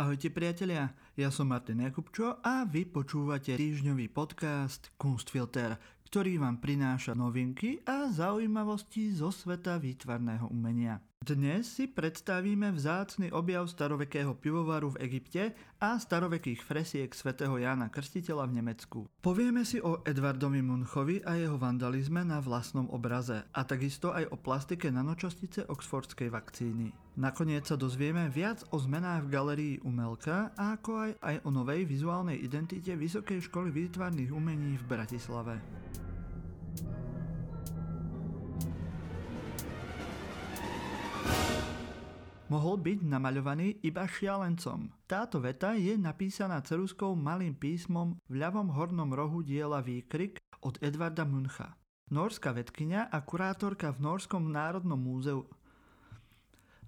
Ahojte 0.00 0.32
priatelia, 0.32 0.96
ja 1.12 1.28
som 1.28 1.52
Martin 1.52 1.84
Jakubčo 1.84 2.40
a 2.40 2.64
vy 2.64 2.88
počúvate 2.88 3.60
týždňový 3.60 4.08
podcast 4.08 4.88
Kunstfilter, 4.96 5.76
ktorý 6.08 6.40
vám 6.40 6.56
prináša 6.56 7.12
novinky 7.12 7.84
a 7.84 8.08
zaujímavosti 8.08 9.12
zo 9.12 9.28
sveta 9.28 9.76
výtvarného 9.76 10.48
umenia. 10.48 11.04
Dnes 11.20 11.68
si 11.68 11.84
predstavíme 11.84 12.72
vzácny 12.72 13.28
objav 13.28 13.68
starovekého 13.68 14.40
pivovaru 14.40 14.96
v 14.96 15.04
Egypte 15.04 15.52
a 15.76 16.00
starovekých 16.00 16.64
fresiek 16.64 17.12
svätého 17.12 17.60
Jána 17.60 17.92
Krstiteľa 17.92 18.48
v 18.48 18.56
Nemecku. 18.56 18.98
Povieme 19.20 19.68
si 19.68 19.84
o 19.84 20.00
Edvardovi 20.00 20.64
Munchovi 20.64 21.20
a 21.20 21.36
jeho 21.36 21.60
vandalizme 21.60 22.24
na 22.24 22.40
vlastnom 22.40 22.88
obraze 22.88 23.36
a 23.52 23.60
takisto 23.68 24.16
aj 24.16 24.32
o 24.32 24.40
plastike 24.40 24.88
nanočastice 24.88 25.68
oxfordskej 25.68 26.32
vakcíny. 26.32 26.88
Nakoniec 27.20 27.68
sa 27.68 27.76
dozvieme 27.76 28.32
viac 28.32 28.64
o 28.72 28.80
zmenách 28.80 29.28
v 29.28 29.32
galerii 29.36 29.76
Umelka 29.84 30.56
a 30.56 30.80
ako 30.80 31.04
aj, 31.04 31.10
aj 31.20 31.36
o 31.44 31.52
novej 31.52 31.84
vizuálnej 31.84 32.40
identite 32.40 32.96
Vysokej 32.96 33.44
školy 33.44 33.68
výtvarných 33.68 34.32
umení 34.32 34.80
v 34.80 34.84
Bratislave. 34.88 35.60
Mohol 42.50 42.82
byť 42.82 43.06
namaľovaný 43.06 43.80
iba 43.86 44.04
šialencom. 44.04 44.90
Táto 45.06 45.38
veta 45.38 45.78
je 45.78 45.94
napísaná 45.94 46.58
ceruskou 46.60 47.14
malým 47.14 47.54
písmom 47.54 48.18
v 48.26 48.34
ľavom 48.42 48.74
hornom 48.74 49.14
rohu 49.14 49.46
diela 49.46 49.78
Výkrik 49.78 50.42
od 50.66 50.76
Edvarda 50.82 51.22
Muncha. 51.22 51.78
Norská 52.10 52.50
vedkynia 52.50 53.06
a 53.06 53.22
kurátorka 53.22 53.94
v 53.94 54.02
Norskom 54.02 54.50
národnom 54.50 54.98
múzeu 54.98 55.46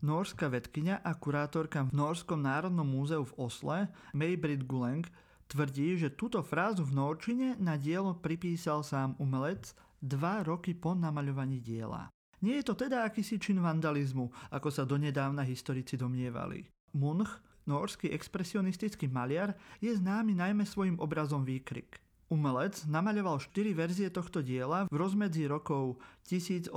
Norská 0.03 0.51
vedkynia 0.51 0.99
a 0.99 1.15
kurátorka 1.15 1.87
v 1.87 1.95
Norskom 1.95 2.43
národnom 2.43 2.83
múzeu 2.83 3.23
v 3.23 3.33
Osle, 3.39 3.79
Maybrit 4.11 4.67
Guleng, 4.67 5.07
tvrdí, 5.47 5.95
že 5.95 6.11
túto 6.11 6.43
frázu 6.43 6.83
v 6.83 6.91
norčine 6.91 7.55
na 7.63 7.79
dielo 7.79 8.19
pripísal 8.19 8.83
sám 8.83 9.15
umelec 9.23 9.71
dva 10.03 10.43
roky 10.43 10.75
po 10.75 10.99
namaľovaní 10.99 11.63
diela. 11.63 12.11
Nie 12.43 12.59
je 12.59 12.67
to 12.67 12.75
teda 12.75 13.07
akýsi 13.07 13.39
čin 13.39 13.63
vandalizmu, 13.63 14.27
ako 14.51 14.69
sa 14.75 14.83
donedávna 14.83 15.47
historici 15.47 15.95
domnievali. 15.95 16.67
Munch, 16.99 17.39
norský 17.71 18.11
expresionistický 18.11 19.07
maliar, 19.07 19.55
je 19.79 19.95
známy 19.95 20.35
najmä 20.35 20.67
svojim 20.67 20.99
obrazom 20.99 21.47
Výkrik. 21.47 22.03
Umelec 22.33 22.89
namaľoval 22.91 23.45
4 23.45 23.77
verzie 23.77 24.09
tohto 24.11 24.43
diela 24.43 24.89
v 24.89 24.95
rozmedzi 24.97 25.47
rokov 25.47 26.03
1893 26.27 26.75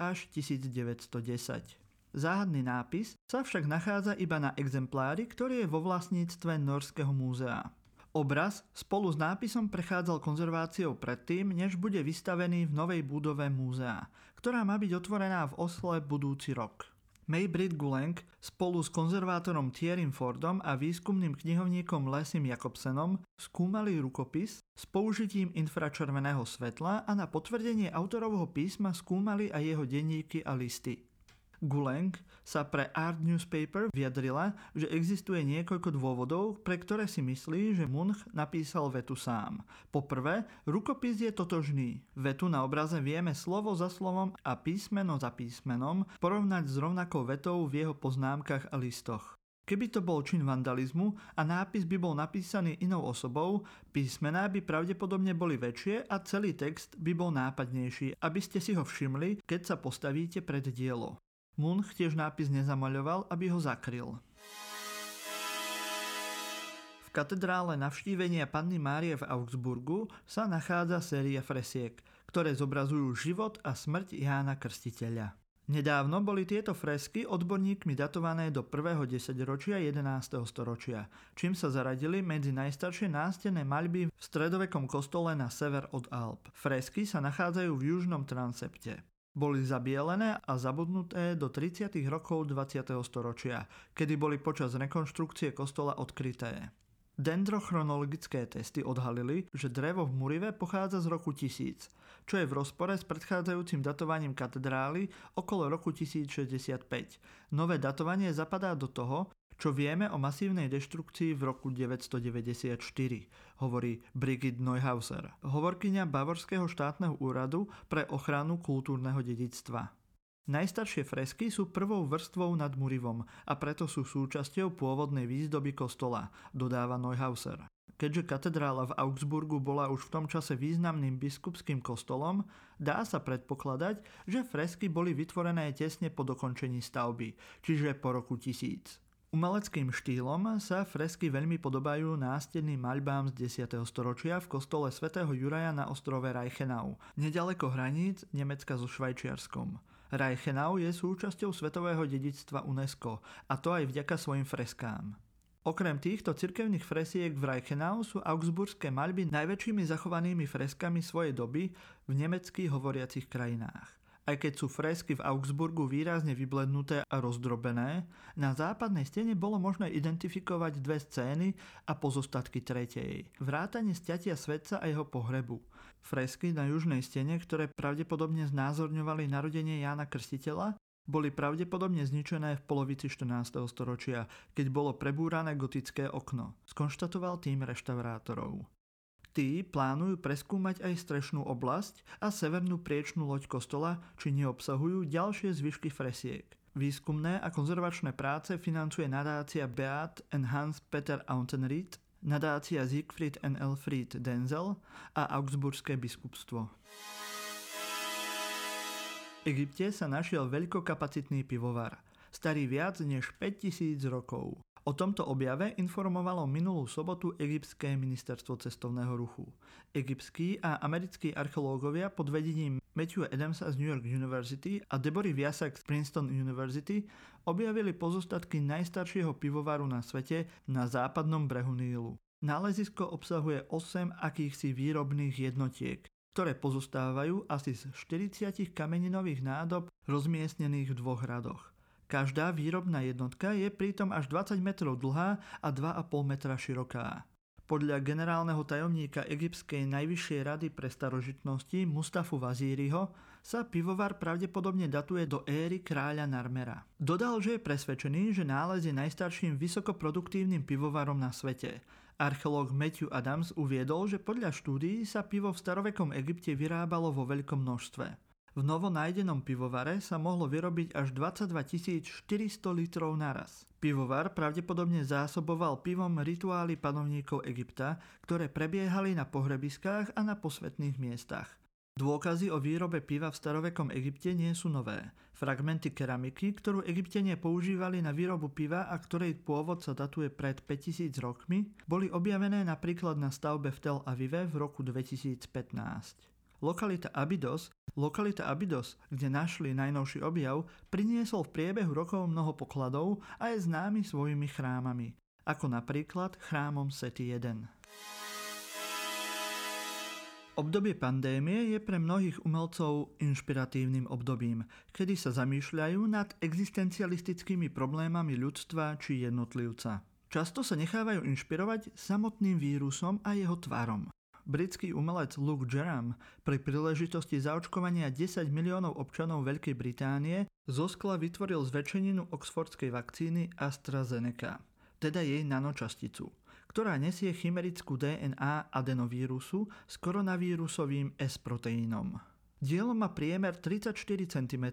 až 0.00 0.16
1910. 0.32 1.86
Záhadný 2.16 2.64
nápis 2.64 3.12
sa 3.28 3.44
však 3.44 3.68
nachádza 3.68 4.16
iba 4.16 4.40
na 4.40 4.56
exemplári, 4.56 5.28
ktorý 5.28 5.62
je 5.62 5.68
vo 5.68 5.84
vlastníctve 5.84 6.56
Norského 6.56 7.12
múzea. 7.12 7.68
Obraz 8.16 8.64
spolu 8.72 9.12
s 9.12 9.20
nápisom 9.20 9.68
prechádzal 9.68 10.24
konzerváciou 10.24 10.96
predtým, 10.96 11.52
než 11.52 11.76
bude 11.76 12.00
vystavený 12.00 12.64
v 12.64 12.72
novej 12.72 13.04
budove 13.04 13.44
múzea, 13.52 14.08
ktorá 14.40 14.64
má 14.64 14.80
byť 14.80 14.88
otvorená 14.96 15.52
v 15.52 15.60
Osle 15.60 16.00
budúci 16.00 16.56
rok. 16.56 16.88
Maybrit 17.28 17.76
Guleng 17.76 18.16
spolu 18.40 18.80
s 18.80 18.88
konzervátorom 18.88 19.68
Thierrym 19.68 20.16
Fordom 20.16 20.64
a 20.64 20.80
výskumným 20.80 21.36
knihovníkom 21.36 22.08
Lesim 22.08 22.48
Jakobsenom 22.48 23.20
skúmali 23.36 24.00
rukopis 24.00 24.64
s 24.64 24.84
použitím 24.88 25.52
infračerveného 25.52 26.40
svetla 26.48 27.04
a 27.04 27.12
na 27.12 27.28
potvrdenie 27.28 27.92
autorovho 27.92 28.48
písma 28.48 28.96
skúmali 28.96 29.52
aj 29.52 29.60
jeho 29.60 29.84
denníky 29.84 30.40
a 30.40 30.56
listy. 30.56 31.04
Guleng 31.64 32.12
sa 32.46 32.62
pre 32.62 32.92
Art 32.92 33.18
Newspaper 33.18 33.88
vyjadrila, 33.90 34.54
že 34.76 34.86
existuje 34.92 35.42
niekoľko 35.42 35.94
dôvodov, 35.96 36.62
pre 36.62 36.78
ktoré 36.78 37.08
si 37.10 37.24
myslí, 37.24 37.74
že 37.74 37.90
Munch 37.90 38.22
napísal 38.30 38.92
vetu 38.92 39.18
sám. 39.18 39.64
Poprvé, 39.90 40.46
rukopis 40.68 41.18
je 41.18 41.32
totožný. 41.32 42.04
Vetu 42.14 42.46
na 42.46 42.62
obraze 42.62 43.00
vieme 43.02 43.32
slovo 43.32 43.74
za 43.74 43.88
slovom 43.88 44.36
a 44.44 44.54
písmeno 44.54 45.18
za 45.18 45.32
písmenom 45.34 46.06
porovnať 46.22 46.64
s 46.68 46.76
rovnakou 46.78 47.26
vetou 47.26 47.66
v 47.66 47.82
jeho 47.82 47.94
poznámkach 47.96 48.70
a 48.70 48.76
listoch. 48.78 49.36
Keby 49.66 49.90
to 49.90 49.98
bol 49.98 50.22
čin 50.22 50.46
vandalizmu 50.46 51.18
a 51.34 51.42
nápis 51.42 51.82
by 51.82 51.98
bol 51.98 52.14
napísaný 52.14 52.78
inou 52.78 53.02
osobou, 53.02 53.66
písmená 53.90 54.46
by 54.46 54.62
pravdepodobne 54.62 55.34
boli 55.34 55.58
väčšie 55.58 56.06
a 56.06 56.22
celý 56.22 56.54
text 56.54 56.94
by 57.02 57.10
bol 57.18 57.34
nápadnejší, 57.34 58.22
aby 58.22 58.38
ste 58.38 58.62
si 58.62 58.78
ho 58.78 58.86
všimli, 58.86 59.42
keď 59.42 59.60
sa 59.66 59.74
postavíte 59.74 60.38
pred 60.46 60.70
dielo. 60.70 61.18
Munch 61.56 61.96
tiež 61.96 62.12
nápis 62.12 62.52
nezamaľoval, 62.52 63.32
aby 63.32 63.48
ho 63.48 63.56
zakryl. 63.56 64.20
V 67.00 67.08
katedrále 67.08 67.80
navštívenia 67.80 68.44
Panny 68.44 68.76
Márie 68.76 69.16
v 69.16 69.24
Augsburgu 69.24 70.12
sa 70.28 70.44
nachádza 70.44 71.00
séria 71.00 71.40
fresiek, 71.40 71.96
ktoré 72.28 72.52
zobrazujú 72.52 73.08
život 73.16 73.56
a 73.64 73.72
smrť 73.72 74.20
Jána 74.20 74.60
Krstiteľa. 74.60 75.32
Nedávno 75.66 76.22
boli 76.22 76.46
tieto 76.46 76.76
fresky 76.76 77.26
odborníkmi 77.26 77.96
datované 77.96 78.52
do 78.54 78.62
prvého 78.62 79.02
desaťročia 79.08 79.80
11. 79.82 80.44
storočia, 80.46 81.10
čím 81.34 81.58
sa 81.58 81.72
zaradili 81.72 82.22
medzi 82.22 82.54
najstaršie 82.54 83.10
nástené 83.10 83.64
maľby 83.66 84.06
v 84.06 84.12
stredovekom 84.14 84.86
kostole 84.86 85.32
na 85.34 85.50
sever 85.50 85.88
od 85.90 86.06
Alp. 86.14 86.52
Fresky 86.54 87.02
sa 87.08 87.18
nachádzajú 87.18 87.72
v 87.74 87.86
južnom 87.96 88.22
transepte 88.28 89.15
boli 89.36 89.60
zabielené 89.60 90.40
a 90.40 90.52
zabudnuté 90.56 91.36
do 91.36 91.52
30. 91.52 91.92
rokov 92.08 92.48
20. 92.48 92.88
storočia, 93.04 93.68
kedy 93.92 94.16
boli 94.16 94.40
počas 94.40 94.72
rekonštrukcie 94.72 95.52
kostola 95.52 96.00
odkryté. 96.00 96.72
Dendrochronologické 97.16 98.44
testy 98.44 98.84
odhalili, 98.84 99.48
že 99.52 99.72
drevo 99.72 100.04
v 100.04 100.12
Murive 100.12 100.50
pochádza 100.52 101.00
z 101.00 101.08
roku 101.08 101.32
1000, 101.32 101.88
čo 102.28 102.34
je 102.36 102.44
v 102.44 102.52
rozpore 102.52 102.92
s 102.92 103.08
predchádzajúcim 103.08 103.80
datovaním 103.80 104.36
katedrály 104.36 105.08
okolo 105.32 105.72
roku 105.72 105.92
1065. 105.96 106.88
Nové 107.56 107.80
datovanie 107.80 108.32
zapadá 108.36 108.76
do 108.76 108.88
toho, 108.88 109.32
čo 109.56 109.72
vieme 109.72 110.08
o 110.12 110.20
masívnej 110.20 110.68
deštrukcii 110.68 111.32
v 111.32 111.42
roku 111.48 111.72
994, 111.72 112.76
hovorí 113.64 114.04
Brigitte 114.12 114.60
Neuhauser, 114.60 115.32
hovorkyňa 115.44 116.04
Bavorského 116.04 116.68
štátneho 116.68 117.16
úradu 117.24 117.68
pre 117.88 118.04
ochranu 118.12 118.60
kultúrneho 118.60 119.24
dedictva. 119.24 119.96
Najstaršie 120.46 121.02
fresky 121.02 121.50
sú 121.50 121.74
prvou 121.74 122.06
vrstvou 122.06 122.54
nad 122.54 122.70
Murivom 122.78 123.26
a 123.26 123.52
preto 123.58 123.90
sú 123.90 124.06
súčasťou 124.06 124.78
pôvodnej 124.78 125.26
výzdoby 125.26 125.74
kostola, 125.74 126.30
dodáva 126.54 126.94
Neuhauser. 126.94 127.66
Keďže 127.96 128.28
katedrála 128.28 128.92
v 128.92 128.96
Augsburgu 129.00 129.56
bola 129.56 129.88
už 129.88 130.06
v 130.06 130.12
tom 130.12 130.24
čase 130.28 130.52
významným 130.52 131.16
biskupským 131.16 131.80
kostolom, 131.80 132.44
dá 132.76 133.02
sa 133.08 133.24
predpokladať, 133.24 134.04
že 134.28 134.44
fresky 134.44 134.92
boli 134.92 135.16
vytvorené 135.16 135.72
tesne 135.72 136.12
po 136.12 136.20
dokončení 136.20 136.84
stavby, 136.84 137.32
čiže 137.64 137.96
po 137.96 138.12
roku 138.12 138.36
1000. 138.36 139.05
Umeleckým 139.34 139.90
štýlom 139.90 140.62
sa 140.62 140.86
fresky 140.86 141.26
veľmi 141.26 141.58
podobajú 141.58 142.14
nástenným 142.14 142.78
maľbám 142.78 143.34
z 143.34 143.66
10. 143.66 143.82
storočia 143.82 144.38
v 144.38 144.46
kostole 144.46 144.86
svätého 144.94 145.26
Juraja 145.34 145.74
na 145.74 145.90
ostrove 145.90 146.30
Reichenau, 146.30 146.94
nedaleko 147.18 147.74
hraníc 147.74 148.22
Nemecka 148.30 148.78
so 148.78 148.86
Švajčiarskom. 148.86 149.82
Reichenau 150.14 150.78
je 150.78 150.94
súčasťou 150.94 151.50
svetového 151.50 152.06
dedictva 152.06 152.62
UNESCO, 152.70 153.18
a 153.50 153.58
to 153.58 153.74
aj 153.74 153.90
vďaka 153.90 154.14
svojim 154.14 154.46
freskám. 154.46 155.18
Okrem 155.66 155.98
týchto 155.98 156.30
cirkevných 156.30 156.86
fresiek 156.86 157.34
v 157.34 157.58
Reichenau 157.58 158.06
sú 158.06 158.22
augsburské 158.22 158.94
maľby 158.94 159.26
najväčšími 159.34 159.82
zachovanými 159.90 160.46
freskami 160.46 161.02
svojej 161.02 161.34
doby 161.34 161.74
v 162.06 162.12
nemeckých 162.14 162.70
hovoriacich 162.70 163.26
krajinách. 163.26 164.05
Aj 164.26 164.34
keď 164.34 164.58
sú 164.58 164.66
fresky 164.66 165.14
v 165.14 165.22
Augsburgu 165.22 165.86
výrazne 165.86 166.34
vyblednuté 166.34 167.06
a 167.06 167.16
rozdrobené, 167.22 168.10
na 168.34 168.50
západnej 168.58 169.06
stene 169.06 169.38
bolo 169.38 169.62
možné 169.62 169.86
identifikovať 169.94 170.82
dve 170.82 170.98
scény 170.98 171.48
a 171.86 171.94
pozostatky 171.94 172.58
tretej. 172.66 173.30
Vrátanie 173.38 173.94
stiatia 173.94 174.34
svetca 174.34 174.82
a 174.82 174.90
jeho 174.90 175.06
pohrebu. 175.06 175.62
Fresky 176.02 176.50
na 176.50 176.66
južnej 176.66 177.06
stene, 177.06 177.38
ktoré 177.38 177.70
pravdepodobne 177.70 178.50
znázorňovali 178.50 179.30
narodenie 179.30 179.78
Jána 179.86 180.10
Krstiteľa, 180.10 180.74
boli 181.06 181.30
pravdepodobne 181.30 182.02
zničené 182.02 182.58
v 182.58 182.66
polovici 182.66 183.06
14. 183.06 183.62
storočia, 183.70 184.26
keď 184.58 184.66
bolo 184.74 184.98
prebúrané 184.98 185.54
gotické 185.54 186.10
okno, 186.10 186.58
skonštatoval 186.66 187.38
tým 187.38 187.62
reštaurátorov. 187.62 188.66
Tí 189.36 189.60
plánujú 189.60 190.16
preskúmať 190.16 190.80
aj 190.80 190.96
strešnú 190.96 191.44
oblasť 191.44 192.00
a 192.24 192.32
severnú 192.32 192.80
priečnú 192.80 193.28
loď 193.28 193.52
kostola, 193.52 194.00
či 194.16 194.32
neobsahujú 194.32 195.04
ďalšie 195.12 195.52
zvyšky 195.52 195.92
fresiek. 195.92 196.56
Výskumné 196.72 197.44
a 197.44 197.52
konzervačné 197.52 198.16
práce 198.16 198.56
financuje 198.56 199.04
nadácia 199.04 199.68
Beat 199.68 200.24
and 200.32 200.48
Hans 200.48 200.80
Peter 200.88 201.20
Autenried, 201.28 202.00
nadácia 202.24 202.88
Siegfried 202.88 203.36
and 203.44 203.60
Elfried 203.60 204.16
Denzel 204.24 204.80
a 205.12 205.28
Augsburské 205.36 206.00
biskupstvo. 206.00 206.72
V 209.44 209.52
Egypte 209.52 209.92
sa 209.92 210.08
našiel 210.08 210.48
veľkokapacitný 210.48 211.44
pivovar, 211.44 212.00
starý 212.32 212.64
viac 212.64 213.04
než 213.04 213.36
5000 213.36 214.00
rokov. 214.08 214.56
O 214.86 214.94
tomto 214.94 215.26
objave 215.26 215.74
informovalo 215.82 216.46
minulú 216.46 216.86
sobotu 216.86 217.34
egyptské 217.42 217.98
ministerstvo 217.98 218.54
cestovného 218.54 219.18
ruchu. 219.18 219.42
Egyptskí 219.90 220.62
a 220.62 220.78
americkí 220.78 221.34
archeológovia 221.34 222.06
pod 222.06 222.30
vedením 222.30 222.78
Matthew 222.94 223.26
Adamsa 223.26 223.66
z 223.74 223.82
New 223.82 223.90
York 223.90 224.06
University 224.06 224.78
a 224.86 224.94
Deborah 225.02 225.34
Viasak 225.34 225.74
z 225.74 225.82
Princeton 225.82 226.30
University 226.30 227.02
objavili 227.50 227.90
pozostatky 227.98 228.62
najstaršieho 228.62 229.34
pivovaru 229.34 229.90
na 229.90 230.06
svete 230.06 230.46
na 230.70 230.86
západnom 230.86 231.50
brehu 231.50 231.74
Nílu. 231.74 232.14
Nálezisko 232.46 233.10
obsahuje 233.10 233.66
8 233.66 234.22
akýchsi 234.22 234.70
výrobných 234.70 235.50
jednotiek, 235.50 236.06
ktoré 236.30 236.54
pozostávajú 236.54 237.50
asi 237.50 237.74
z 237.74 237.90
40 237.90 238.70
kameninových 238.70 239.42
nádob 239.42 239.90
rozmiestnených 240.06 240.94
v 240.94 240.98
dvoch 241.02 241.26
radoch. 241.26 241.75
Každá 242.06 242.54
výrobná 242.54 243.02
jednotka 243.02 243.50
je 243.50 243.66
pritom 243.66 244.14
až 244.14 244.30
20 244.30 244.62
metrov 244.62 244.94
dlhá 245.02 245.42
a 245.58 245.68
2,5 245.74 246.06
metra 246.22 246.54
široká. 246.54 247.26
Podľa 247.66 247.98
generálneho 247.98 248.62
tajomníka 248.62 249.26
Egyptskej 249.26 249.90
najvyššej 249.90 250.40
rady 250.46 250.66
pre 250.70 250.86
starožitnosti 250.86 251.82
Mustafu 251.82 252.38
Vazíriho 252.38 253.10
sa 253.42 253.66
pivovar 253.66 254.22
pravdepodobne 254.22 254.86
datuje 254.86 255.26
do 255.26 255.42
éry 255.50 255.82
kráľa 255.82 256.30
Narmera. 256.30 256.86
Dodal, 256.94 257.42
že 257.42 257.58
je 257.58 257.66
presvedčený, 257.66 258.38
že 258.38 258.46
nález 258.46 258.86
je 258.86 258.94
najstarším 258.94 259.58
vysokoproduktívnym 259.58 260.62
pivovarom 260.62 261.18
na 261.18 261.34
svete. 261.34 261.82
Archeológ 262.22 262.70
Matthew 262.70 263.10
Adams 263.10 263.50
uviedol, 263.58 264.06
že 264.06 264.22
podľa 264.22 264.54
štúdií 264.54 265.02
sa 265.02 265.26
pivo 265.26 265.50
v 265.50 265.58
starovekom 265.58 266.14
Egypte 266.14 266.54
vyrábalo 266.54 267.10
vo 267.10 267.26
veľkom 267.26 267.66
množstve. 267.66 268.25
V 268.56 268.64
novo 268.64 268.88
nájdenom 268.88 269.44
pivovare 269.44 270.00
sa 270.00 270.16
mohlo 270.16 270.48
vyrobiť 270.48 270.96
až 270.96 271.12
22 271.12 272.00
400 272.24 272.72
litrov 272.72 273.12
naraz. 273.12 273.68
Pivovar 273.76 274.32
pravdepodobne 274.32 275.04
zásoboval 275.04 275.84
pivom 275.84 276.16
rituály 276.24 276.80
panovníkov 276.80 277.44
Egypta, 277.44 278.00
ktoré 278.24 278.48
prebiehali 278.48 279.12
na 279.12 279.28
pohrebiskách 279.28 280.16
a 280.16 280.20
na 280.24 280.40
posvetných 280.40 280.96
miestach. 280.96 281.52
Dôkazy 282.00 282.48
o 282.48 282.56
výrobe 282.56 283.04
piva 283.04 283.28
v 283.28 283.36
starovekom 283.36 283.92
Egypte 283.92 284.32
nie 284.32 284.56
sú 284.56 284.72
nové. 284.72 285.04
Fragmenty 285.36 285.92
keramiky, 285.92 286.56
ktorú 286.56 286.80
egyptenie 286.88 287.36
používali 287.36 288.00
na 288.00 288.16
výrobu 288.16 288.56
piva 288.56 288.88
a 288.88 288.96
ktorej 288.96 289.36
pôvod 289.36 289.84
sa 289.84 289.92
datuje 289.92 290.32
pred 290.32 290.64
5000 290.64 291.12
rokmi, 291.20 291.68
boli 291.84 292.08
objavené 292.08 292.64
napríklad 292.64 293.20
na 293.20 293.28
stavbe 293.28 293.68
v 293.68 293.80
Tel 293.84 293.98
Avive 294.08 294.48
v 294.48 294.64
roku 294.64 294.80
2015. 294.80 296.35
Lokalita 296.64 297.12
Abydos, 297.12 297.68
lokalita 297.96 298.48
Abydos, 298.48 298.96
kde 299.12 299.28
našli 299.28 299.76
najnovší 299.76 300.24
objav, 300.24 300.64
priniesol 300.88 301.44
v 301.44 301.52
priebehu 301.52 301.92
rokov 301.92 302.24
mnoho 302.24 302.56
pokladov 302.56 303.20
a 303.36 303.52
je 303.52 303.60
známy 303.60 304.00
svojimi 304.00 304.48
chrámami, 304.48 305.12
ako 305.44 305.68
napríklad 305.68 306.40
chrámom 306.40 306.88
Seti 306.88 307.28
1. 307.28 307.76
Obdobie 310.56 310.96
pandémie 310.96 311.76
je 311.76 311.78
pre 311.84 312.00
mnohých 312.00 312.40
umelcov 312.48 313.12
inšpiratívnym 313.20 314.08
obdobím, 314.08 314.64
kedy 314.96 315.12
sa 315.12 315.28
zamýšľajú 315.36 316.00
nad 316.08 316.32
existencialistickými 316.40 317.68
problémami 317.68 318.32
ľudstva 318.40 318.96
či 318.96 319.28
jednotlivca. 319.28 320.00
Často 320.32 320.64
sa 320.64 320.72
nechávajú 320.80 321.20
inšpirovať 321.28 321.92
samotným 321.92 322.56
vírusom 322.56 323.20
a 323.28 323.36
jeho 323.36 323.60
tvarom. 323.60 324.08
Britský 324.46 324.94
umelec 324.94 325.34
Luke 325.42 325.66
Jerram 325.66 326.14
pri 326.46 326.62
príležitosti 326.62 327.42
zaočkovania 327.42 328.14
10 328.14 328.46
miliónov 328.46 328.94
občanov 328.94 329.42
Veľkej 329.42 329.74
Británie 329.74 330.46
zo 330.70 330.86
skla 330.86 331.18
vytvoril 331.18 331.66
zväčšeninu 331.66 332.30
oxfordskej 332.30 332.94
vakcíny 332.94 333.50
AstraZeneca, 333.58 334.62
teda 335.02 335.18
jej 335.18 335.42
nanočasticu, 335.42 336.30
ktorá 336.70 336.94
nesie 336.94 337.34
chimerickú 337.34 337.98
DNA 337.98 338.70
adenovírusu 338.70 339.66
s 339.66 339.94
koronavírusovým 339.98 341.18
S-proteínom. 341.18 342.14
Dielo 342.62 342.94
má 342.94 343.10
priemer 343.10 343.58
34 343.58 343.98
cm, 344.30 344.66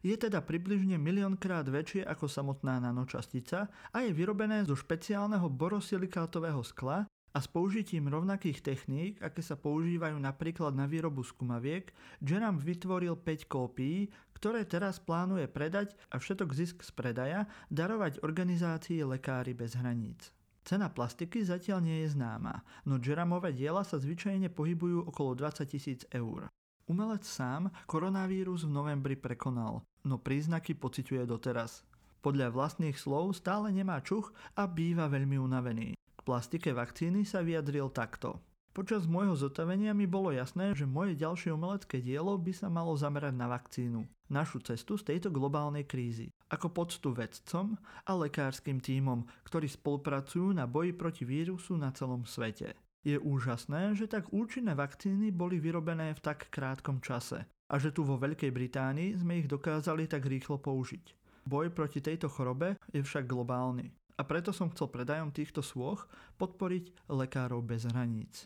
je 0.00 0.16
teda 0.16 0.40
približne 0.40 0.96
miliónkrát 0.96 1.68
väčšie 1.68 2.08
ako 2.08 2.24
samotná 2.24 2.80
nanočastica 2.80 3.68
a 3.92 3.96
je 4.00 4.16
vyrobené 4.16 4.64
zo 4.64 4.72
špeciálneho 4.72 5.46
borosilikátového 5.52 6.64
skla, 6.64 7.04
a 7.30 7.38
s 7.38 7.46
použitím 7.46 8.10
rovnakých 8.10 8.58
techník, 8.62 9.14
aké 9.22 9.38
sa 9.38 9.54
používajú 9.54 10.18
napríklad 10.18 10.74
na 10.74 10.90
výrobu 10.90 11.22
skumaviek, 11.22 11.94
Jeram 12.18 12.58
vytvoril 12.58 13.14
5 13.14 13.46
kópií, 13.46 14.10
ktoré 14.34 14.66
teraz 14.66 14.98
plánuje 14.98 15.46
predať 15.46 15.94
a 16.10 16.18
všetok 16.18 16.50
zisk 16.56 16.82
z 16.82 16.90
predaja 16.96 17.40
darovať 17.68 18.24
organizácii 18.24 19.04
Lekári 19.04 19.54
bez 19.54 19.76
hraníc. 19.76 20.32
Cena 20.64 20.88
plastiky 20.88 21.44
zatiaľ 21.44 21.84
nie 21.84 22.04
je 22.04 22.16
známa, 22.16 22.64
no 22.88 22.96
Jeramové 22.98 23.54
diela 23.54 23.84
sa 23.86 23.96
zvyčajne 23.96 24.52
pohybujú 24.52 25.08
okolo 25.08 25.36
20 25.36 25.66
tisíc 25.68 26.00
eur. 26.10 26.48
Umelec 26.90 27.22
sám 27.22 27.70
koronavírus 27.86 28.66
v 28.66 28.74
novembri 28.74 29.14
prekonal, 29.14 29.86
no 30.02 30.16
príznaky 30.18 30.74
pociťuje 30.74 31.22
doteraz. 31.28 31.86
Podľa 32.20 32.52
vlastných 32.52 32.98
slov 32.98 33.32
stále 33.38 33.72
nemá 33.72 34.02
čuch 34.04 34.34
a 34.58 34.68
býva 34.68 35.08
veľmi 35.08 35.40
unavený. 35.40 35.99
Plastike 36.30 36.70
vakcíny 36.70 37.26
sa 37.26 37.42
vyjadril 37.42 37.90
takto. 37.90 38.38
Počas 38.70 39.02
môjho 39.10 39.34
zotavenia 39.34 39.90
mi 39.90 40.06
bolo 40.06 40.30
jasné, 40.30 40.78
že 40.78 40.86
moje 40.86 41.18
ďalšie 41.18 41.50
umelecké 41.50 41.98
dielo 41.98 42.38
by 42.38 42.54
sa 42.54 42.70
malo 42.70 42.94
zamerať 42.94 43.34
na 43.34 43.50
vakcínu, 43.50 44.06
našu 44.30 44.62
cestu 44.62 44.94
z 44.94 45.10
tejto 45.10 45.34
globálnej 45.34 45.90
krízy, 45.90 46.30
ako 46.46 46.70
poctu 46.70 47.10
vedcom 47.10 47.74
a 48.06 48.14
lekárskym 48.14 48.78
tímom, 48.78 49.26
ktorí 49.42 49.66
spolupracujú 49.74 50.54
na 50.54 50.70
boji 50.70 50.94
proti 50.94 51.26
vírusu 51.26 51.74
na 51.74 51.90
celom 51.90 52.22
svete. 52.22 52.78
Je 53.02 53.18
úžasné, 53.18 53.98
že 53.98 54.06
tak 54.06 54.30
účinné 54.30 54.78
vakcíny 54.78 55.34
boli 55.34 55.58
vyrobené 55.58 56.14
v 56.14 56.22
tak 56.22 56.46
krátkom 56.54 57.02
čase 57.02 57.42
a 57.42 57.74
že 57.74 57.90
tu 57.90 58.06
vo 58.06 58.14
Veľkej 58.22 58.54
Británii 58.54 59.18
sme 59.18 59.42
ich 59.42 59.50
dokázali 59.50 60.06
tak 60.06 60.30
rýchlo 60.30 60.62
použiť. 60.62 61.10
Boj 61.42 61.74
proti 61.74 61.98
tejto 61.98 62.30
chorobe 62.30 62.78
je 62.94 63.02
však 63.02 63.26
globálny 63.26 63.98
a 64.20 64.22
preto 64.28 64.52
som 64.52 64.68
chcel 64.68 64.92
predajom 64.92 65.32
týchto 65.32 65.64
svoch 65.64 66.04
podporiť 66.36 67.08
Lekárov 67.08 67.64
bez 67.64 67.88
hraníc. 67.88 68.44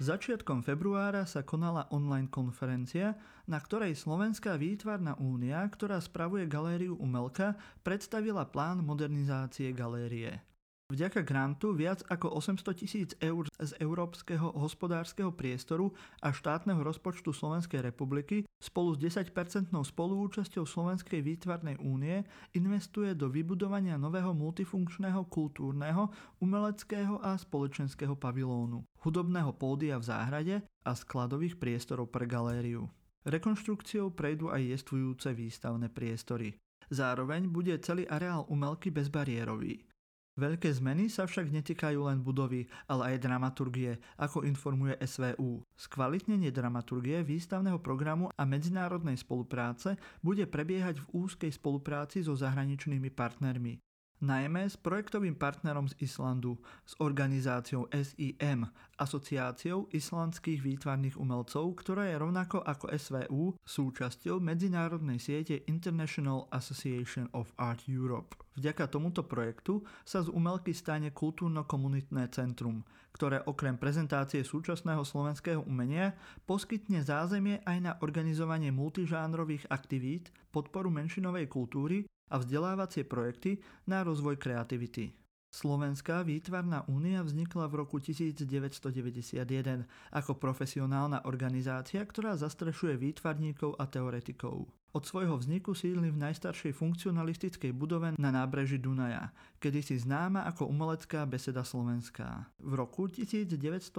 Začiatkom 0.00 0.64
februára 0.64 1.22
sa 1.28 1.44
konala 1.44 1.86
online 1.92 2.26
konferencia, 2.26 3.14
na 3.46 3.60
ktorej 3.60 3.94
Slovenská 3.94 4.56
výtvarná 4.56 5.14
únia, 5.20 5.62
ktorá 5.68 6.00
spravuje 6.00 6.48
galériu 6.48 6.96
Umelka, 6.98 7.54
predstavila 7.86 8.48
plán 8.48 8.82
modernizácie 8.82 9.70
galérie. 9.70 10.53
Vďaka 10.92 11.24
grantu 11.24 11.72
viac 11.72 12.04
ako 12.12 12.36
800 12.44 12.76
tisíc 12.76 13.10
eur 13.16 13.48
z 13.56 13.72
Európskeho 13.80 14.52
hospodárskeho 14.52 15.32
priestoru 15.32 15.96
a 16.20 16.28
štátneho 16.28 16.76
rozpočtu 16.84 17.32
Slovenskej 17.32 17.80
republiky 17.80 18.44
spolu 18.60 18.92
s 18.92 19.00
10-percentnou 19.00 19.80
spoluúčasťou 19.80 20.68
Slovenskej 20.68 21.24
výtvarnej 21.24 21.80
únie 21.80 22.20
investuje 22.52 23.16
do 23.16 23.32
vybudovania 23.32 23.96
nového 23.96 24.36
multifunkčného 24.36 25.24
kultúrneho, 25.32 26.12
umeleckého 26.44 27.16
a 27.16 27.32
spoločenského 27.40 28.12
pavilónu, 28.12 28.84
hudobného 29.00 29.56
pódia 29.56 29.96
v 29.96 30.04
záhrade 30.04 30.54
a 30.84 30.92
skladových 30.92 31.56
priestorov 31.56 32.12
pre 32.12 32.28
galériu. 32.28 32.92
Rekonštrukciou 33.24 34.12
prejdú 34.12 34.52
aj 34.52 34.76
jestvujúce 34.76 35.32
výstavné 35.32 35.88
priestory. 35.88 36.52
Zároveň 36.92 37.48
bude 37.48 37.72
celý 37.80 38.04
areál 38.04 38.44
umelky 38.52 38.92
bezbariérový. 38.92 39.93
Veľké 40.34 40.66
zmeny 40.66 41.06
sa 41.06 41.30
však 41.30 41.46
netýkajú 41.54 42.10
len 42.10 42.18
budovy, 42.18 42.66
ale 42.90 43.14
aj 43.14 43.22
dramaturgie, 43.22 44.02
ako 44.18 44.42
informuje 44.42 44.98
SVU. 44.98 45.62
Skvalitnenie 45.78 46.50
dramaturgie 46.50 47.22
výstavného 47.22 47.78
programu 47.78 48.34
a 48.34 48.42
medzinárodnej 48.42 49.14
spolupráce 49.14 49.94
bude 50.26 50.42
prebiehať 50.50 50.98
v 51.06 51.22
úzkej 51.22 51.54
spolupráci 51.54 52.26
so 52.26 52.34
zahraničnými 52.34 53.14
partnermi 53.14 53.83
najmä 54.22 54.70
s 54.70 54.76
projektovým 54.78 55.34
partnerom 55.34 55.90
z 55.90 55.94
Islandu, 56.04 56.60
s 56.86 56.94
organizáciou 57.00 57.90
SIM, 57.90 58.68
Asociáciou 58.94 59.90
islandských 59.90 60.62
výtvarných 60.62 61.18
umelcov, 61.18 61.74
ktorá 61.82 62.06
je 62.06 62.16
rovnako 62.22 62.62
ako 62.62 62.94
SVU 62.94 63.58
súčasťou 63.66 64.38
medzinárodnej 64.38 65.18
siete 65.18 65.66
International 65.66 66.46
Association 66.54 67.26
of 67.34 67.50
Art 67.58 67.90
Europe. 67.90 68.38
Vďaka 68.54 68.86
tomuto 68.86 69.26
projektu 69.26 69.82
sa 70.06 70.22
z 70.22 70.30
umelky 70.30 70.70
stane 70.70 71.10
kultúrno-komunitné 71.10 72.30
centrum, 72.30 72.86
ktoré 73.10 73.42
okrem 73.50 73.74
prezentácie 73.74 74.46
súčasného 74.46 75.02
slovenského 75.02 75.66
umenia 75.66 76.14
poskytne 76.46 77.02
zázemie 77.02 77.66
aj 77.66 77.78
na 77.82 77.92
organizovanie 77.98 78.70
multižánrových 78.70 79.66
aktivít, 79.74 80.30
podporu 80.54 80.86
menšinovej 80.94 81.50
kultúry 81.50 82.06
a 82.30 82.40
vzdelávacie 82.40 83.04
projekty 83.04 83.60
na 83.88 84.04
rozvoj 84.04 84.36
kreativity. 84.40 85.12
Slovenská 85.54 86.26
výtvarná 86.26 86.82
únia 86.90 87.22
vznikla 87.22 87.70
v 87.70 87.86
roku 87.86 88.02
1991 88.02 89.86
ako 90.10 90.32
profesionálna 90.34 91.22
organizácia, 91.30 92.02
ktorá 92.02 92.34
zastrešuje 92.34 92.98
výtvarníkov 92.98 93.78
a 93.78 93.86
teoretikov. 93.86 94.66
Od 94.94 95.02
svojho 95.06 95.38
vzniku 95.38 95.74
sídli 95.74 96.10
v 96.10 96.22
najstaršej 96.22 96.74
funkcionalistickej 96.74 97.70
budove 97.70 98.14
na 98.18 98.30
nábreží 98.34 98.82
Dunaja, 98.82 99.30
kedysi 99.62 99.98
známa 99.98 100.42
ako 100.46 100.66
umelecká 100.70 101.22
beseda 101.22 101.62
slovenská. 101.62 102.50
V 102.58 102.72
roku 102.74 103.06
1924 103.06 103.94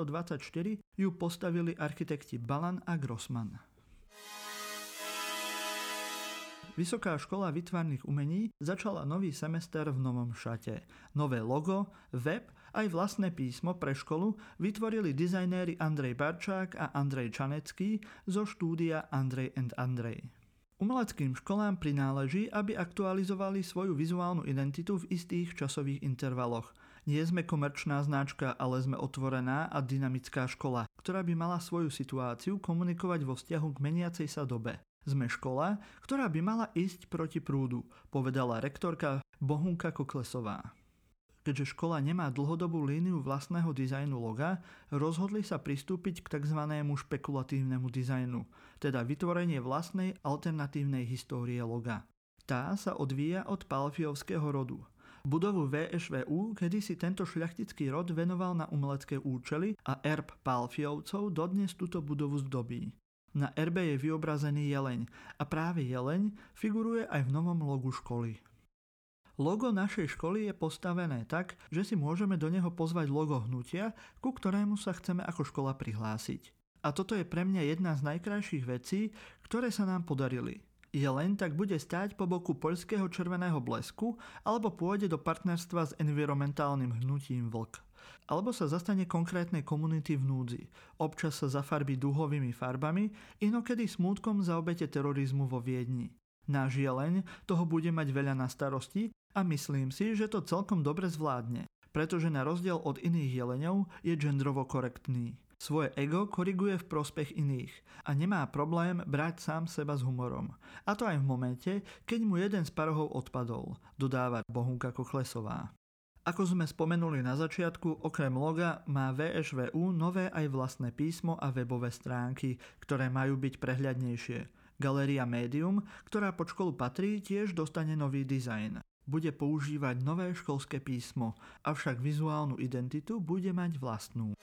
ju 0.79 1.09
postavili 1.15 1.71
architekti 1.75 2.35
Balan 2.35 2.83
a 2.83 2.99
Grossman. 2.99 3.74
Vysoká 6.75 7.15
škola 7.15 7.55
vytvarných 7.55 8.03
umení 8.03 8.51
začala 8.59 9.07
nový 9.07 9.31
semester 9.31 9.87
v 9.87 9.95
novom 9.95 10.35
šate. 10.35 10.83
Nové 11.15 11.39
logo, 11.39 11.87
web 12.11 12.51
aj 12.75 12.91
vlastné 12.91 13.31
písmo 13.31 13.79
pre 13.79 13.95
školu 13.95 14.35
vytvorili 14.59 15.15
dizajnéri 15.15 15.79
Andrej 15.79 16.19
Barčák 16.19 16.75
a 16.75 16.91
Andrej 16.91 17.31
Čanecký 17.31 18.03
zo 18.27 18.43
štúdia 18.43 19.07
Andrej 19.07 19.55
and 19.55 19.71
Andrej. 19.79 20.27
Umeleckým 20.75 21.39
školám 21.39 21.79
prináleží, 21.79 22.51
aby 22.51 22.75
aktualizovali 22.75 23.63
svoju 23.63 23.95
vizuálnu 23.95 24.43
identitu 24.43 24.99
v 24.99 25.15
istých 25.15 25.55
časových 25.55 26.03
intervaloch. 26.03 26.75
Nie 27.07 27.23
sme 27.23 27.47
komerčná 27.47 28.03
značka, 28.03 28.51
ale 28.59 28.83
sme 28.83 28.99
otvorená 28.99 29.71
a 29.71 29.79
dynamická 29.79 30.51
škola, 30.51 30.91
ktorá 30.99 31.23
by 31.23 31.31
mala 31.39 31.63
svoju 31.63 31.87
situáciu 31.87 32.59
komunikovať 32.59 33.23
vo 33.23 33.39
vzťahu 33.39 33.67
k 33.71 33.79
meniacej 33.79 34.27
sa 34.27 34.43
dobe. 34.43 34.83
Sme 35.05 35.29
škola, 35.29 35.77
ktorá 36.01 36.25
by 36.25 36.41
mala 36.41 36.65
ísť 36.73 37.05
proti 37.13 37.37
prúdu, 37.37 37.85
povedala 38.09 38.57
rektorka 38.57 39.21
Bohunka 39.37 39.93
Koklesová. 39.93 40.73
Keďže 41.45 41.77
škola 41.77 42.01
nemá 42.01 42.33
dlhodobú 42.33 42.81
líniu 42.81 43.21
vlastného 43.21 43.69
dizajnu 43.69 44.17
loga, 44.17 44.65
rozhodli 44.89 45.45
sa 45.45 45.61
pristúpiť 45.61 46.25
k 46.25 46.41
tzv. 46.41 46.57
špekulatívnemu 46.81 47.85
dizajnu, 47.85 48.41
teda 48.81 49.05
vytvorenie 49.05 49.61
vlastnej 49.61 50.17
alternatívnej 50.25 51.05
histórie 51.05 51.61
loga. 51.61 52.01
Tá 52.49 52.73
sa 52.73 52.97
odvíja 52.97 53.45
od 53.45 53.61
Palfiovského 53.69 54.49
rodu. 54.49 54.81
Budovu 55.21 55.69
VŠVU, 55.69 56.57
kedy 56.57 56.81
si 56.81 56.97
tento 56.97 57.29
šľachtický 57.29 57.93
rod 57.93 58.09
venoval 58.09 58.57
na 58.57 58.65
umelecké 58.73 59.21
účely 59.21 59.77
a 59.85 60.01
erb 60.01 60.33
Palfiovcov 60.41 61.29
dodnes 61.29 61.77
túto 61.77 62.01
budovu 62.01 62.41
zdobí. 62.41 62.89
Na 63.35 63.51
erbe 63.59 63.83
je 63.83 63.99
vyobrazený 63.99 64.71
jeleň 64.71 65.11
a 65.35 65.43
práve 65.43 65.83
jeleň 65.83 66.31
figuruje 66.55 67.03
aj 67.11 67.27
v 67.27 67.33
novom 67.35 67.59
logu 67.67 67.91
školy. 67.91 68.39
Logo 69.35 69.75
našej 69.75 70.15
školy 70.15 70.47
je 70.47 70.55
postavené 70.55 71.27
tak, 71.27 71.59
že 71.67 71.83
si 71.83 71.95
môžeme 71.99 72.39
do 72.39 72.47
neho 72.47 72.71
pozvať 72.71 73.11
logo 73.11 73.43
hnutia, 73.43 73.91
ku 74.23 74.31
ktorému 74.31 74.79
sa 74.79 74.95
chceme 74.95 75.19
ako 75.27 75.43
škola 75.51 75.75
prihlásiť. 75.75 76.55
A 76.87 76.95
toto 76.95 77.11
je 77.11 77.27
pre 77.27 77.43
mňa 77.43 77.75
jedna 77.75 77.99
z 77.99 78.07
najkrajších 78.07 78.63
vecí, 78.63 79.11
ktoré 79.43 79.67
sa 79.67 79.83
nám 79.83 80.07
podarili. 80.07 80.63
Jeleň 80.95 81.35
tak 81.35 81.59
bude 81.59 81.75
stáť 81.75 82.15
po 82.15 82.23
boku 82.23 82.55
poľského 82.55 83.11
červeného 83.11 83.59
blesku 83.59 84.15
alebo 84.47 84.71
pôjde 84.71 85.11
do 85.11 85.19
partnerstva 85.19 85.91
s 85.91 85.95
environmentálnym 85.99 87.03
hnutím 87.03 87.51
Vlk 87.51 87.83
alebo 88.25 88.49
sa 88.55 88.65
zastane 88.65 89.05
konkrétnej 89.05 89.61
komunity 89.61 90.17
v 90.17 90.23
núdzi. 90.25 90.61
Občas 91.01 91.39
sa 91.41 91.47
zafarbí 91.47 91.97
duhovými 91.99 92.51
farbami, 92.51 93.09
inokedy 93.41 93.85
smútkom 93.85 94.41
za 94.41 94.57
obete 94.57 94.89
terorizmu 94.89 95.45
vo 95.45 95.61
Viedni. 95.61 96.11
Náš 96.45 96.77
jeleň 96.77 97.25
toho 97.49 97.65
bude 97.65 97.89
mať 97.89 98.13
veľa 98.13 98.37
na 98.37 98.45
starosti 98.45 99.09
a 99.33 99.41
myslím 99.41 99.89
si, 99.89 100.13
že 100.13 100.29
to 100.29 100.45
celkom 100.45 100.85
dobre 100.85 101.09
zvládne, 101.09 101.65
pretože 101.89 102.29
na 102.29 102.45
rozdiel 102.45 102.77
od 102.77 103.01
iných 103.01 103.31
jeleňov 103.33 103.89
je 104.05 104.13
gendrovo 104.13 104.61
korektný. 104.69 105.33
Svoje 105.55 105.89
ego 105.97 106.27
koriguje 106.27 106.77
v 106.77 106.89
prospech 106.91 107.33
iných 107.39 107.73
a 108.05 108.13
nemá 108.13 108.45
problém 108.51 109.01
brať 109.07 109.41
sám 109.41 109.63
seba 109.65 109.95
s 109.97 110.03
humorom. 110.03 110.51
A 110.85 110.93
to 110.93 111.07
aj 111.07 111.17
v 111.17 111.25
momente, 111.25 111.71
keď 112.05 112.19
mu 112.21 112.37
jeden 112.37 112.61
z 112.67 112.71
parohov 112.75 113.15
odpadol, 113.15 113.79
dodáva 113.97 114.45
Bohunka 114.45 114.91
Kochlesová. 114.91 115.71
Ako 116.25 116.41
sme 116.41 116.65
spomenuli 116.65 117.21
na 117.21 117.37
začiatku, 117.37 118.01
okrem 118.01 118.33
loga 118.33 118.81
má 118.89 119.13
VŠVU 119.13 119.93
nové 119.93 120.25
aj 120.33 120.49
vlastné 120.49 120.89
písmo 120.89 121.37
a 121.37 121.53
webové 121.53 121.93
stránky, 121.93 122.57
ktoré 122.81 123.13
majú 123.13 123.37
byť 123.37 123.61
prehľadnejšie. 123.61 124.39
Galéria 124.81 125.29
Medium, 125.29 125.85
ktorá 126.09 126.33
pod 126.33 126.49
školu 126.49 126.73
patrí, 126.73 127.21
tiež 127.21 127.53
dostane 127.53 127.93
nový 127.93 128.25
dizajn. 128.25 128.81
Bude 129.05 129.29
používať 129.37 130.01
nové 130.01 130.33
školské 130.33 130.81
písmo, 130.81 131.37
avšak 131.61 132.01
vizuálnu 132.01 132.57
identitu 132.57 133.21
bude 133.21 133.53
mať 133.53 133.77
vlastnú. 133.77 134.33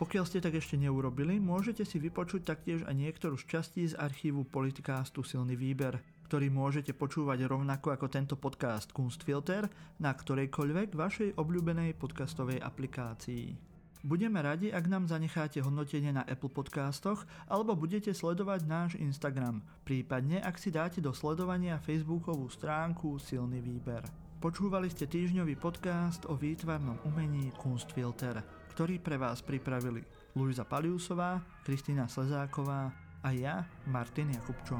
Pokiaľ 0.00 0.24
ste 0.24 0.40
tak 0.40 0.56
ešte 0.56 0.80
neurobili, 0.80 1.36
môžete 1.36 1.84
si 1.84 2.00
vypočuť 2.00 2.48
taktiež 2.48 2.88
aj 2.88 2.96
niektorú 2.96 3.36
z 3.36 3.44
častí 3.44 3.84
z 3.84 4.00
archívu 4.00 4.48
Politikástu 4.48 5.20
Silný 5.20 5.60
výber 5.60 6.00
ktorý 6.30 6.46
môžete 6.46 6.94
počúvať 6.94 7.50
rovnako 7.50 7.90
ako 7.90 8.06
tento 8.06 8.38
podcast 8.38 8.94
Kunstfilter 8.94 9.66
na 9.98 10.14
ktorejkoľvek 10.14 10.94
vašej 10.94 11.34
obľúbenej 11.34 11.98
podcastovej 11.98 12.62
aplikácii. 12.62 13.58
Budeme 14.06 14.38
radi, 14.38 14.70
ak 14.70 14.86
nám 14.86 15.10
zanecháte 15.10 15.58
hodnotenie 15.58 16.14
na 16.14 16.22
Apple 16.22 16.54
Podcastoch 16.54 17.26
alebo 17.50 17.74
budete 17.74 18.14
sledovať 18.14 18.62
náš 18.62 18.90
Instagram, 19.02 19.58
prípadne 19.82 20.38
ak 20.38 20.54
si 20.54 20.70
dáte 20.70 21.02
do 21.02 21.10
sledovania 21.10 21.82
Facebookovú 21.82 22.46
stránku 22.46 23.18
Silný 23.18 23.58
výber. 23.58 24.06
Počúvali 24.38 24.86
ste 24.86 25.10
týždňový 25.10 25.58
podcast 25.58 26.30
o 26.30 26.38
výtvarnom 26.38 27.10
umení 27.10 27.50
Kunstfilter, 27.58 28.38
ktorý 28.70 29.02
pre 29.02 29.18
vás 29.18 29.42
pripravili 29.42 30.06
Luisa 30.38 30.62
Paliusová, 30.62 31.42
Kristýna 31.66 32.06
Slezáková 32.06 32.94
a 33.18 33.28
ja, 33.34 33.66
Martin 33.90 34.30
Jakubčo. 34.30 34.78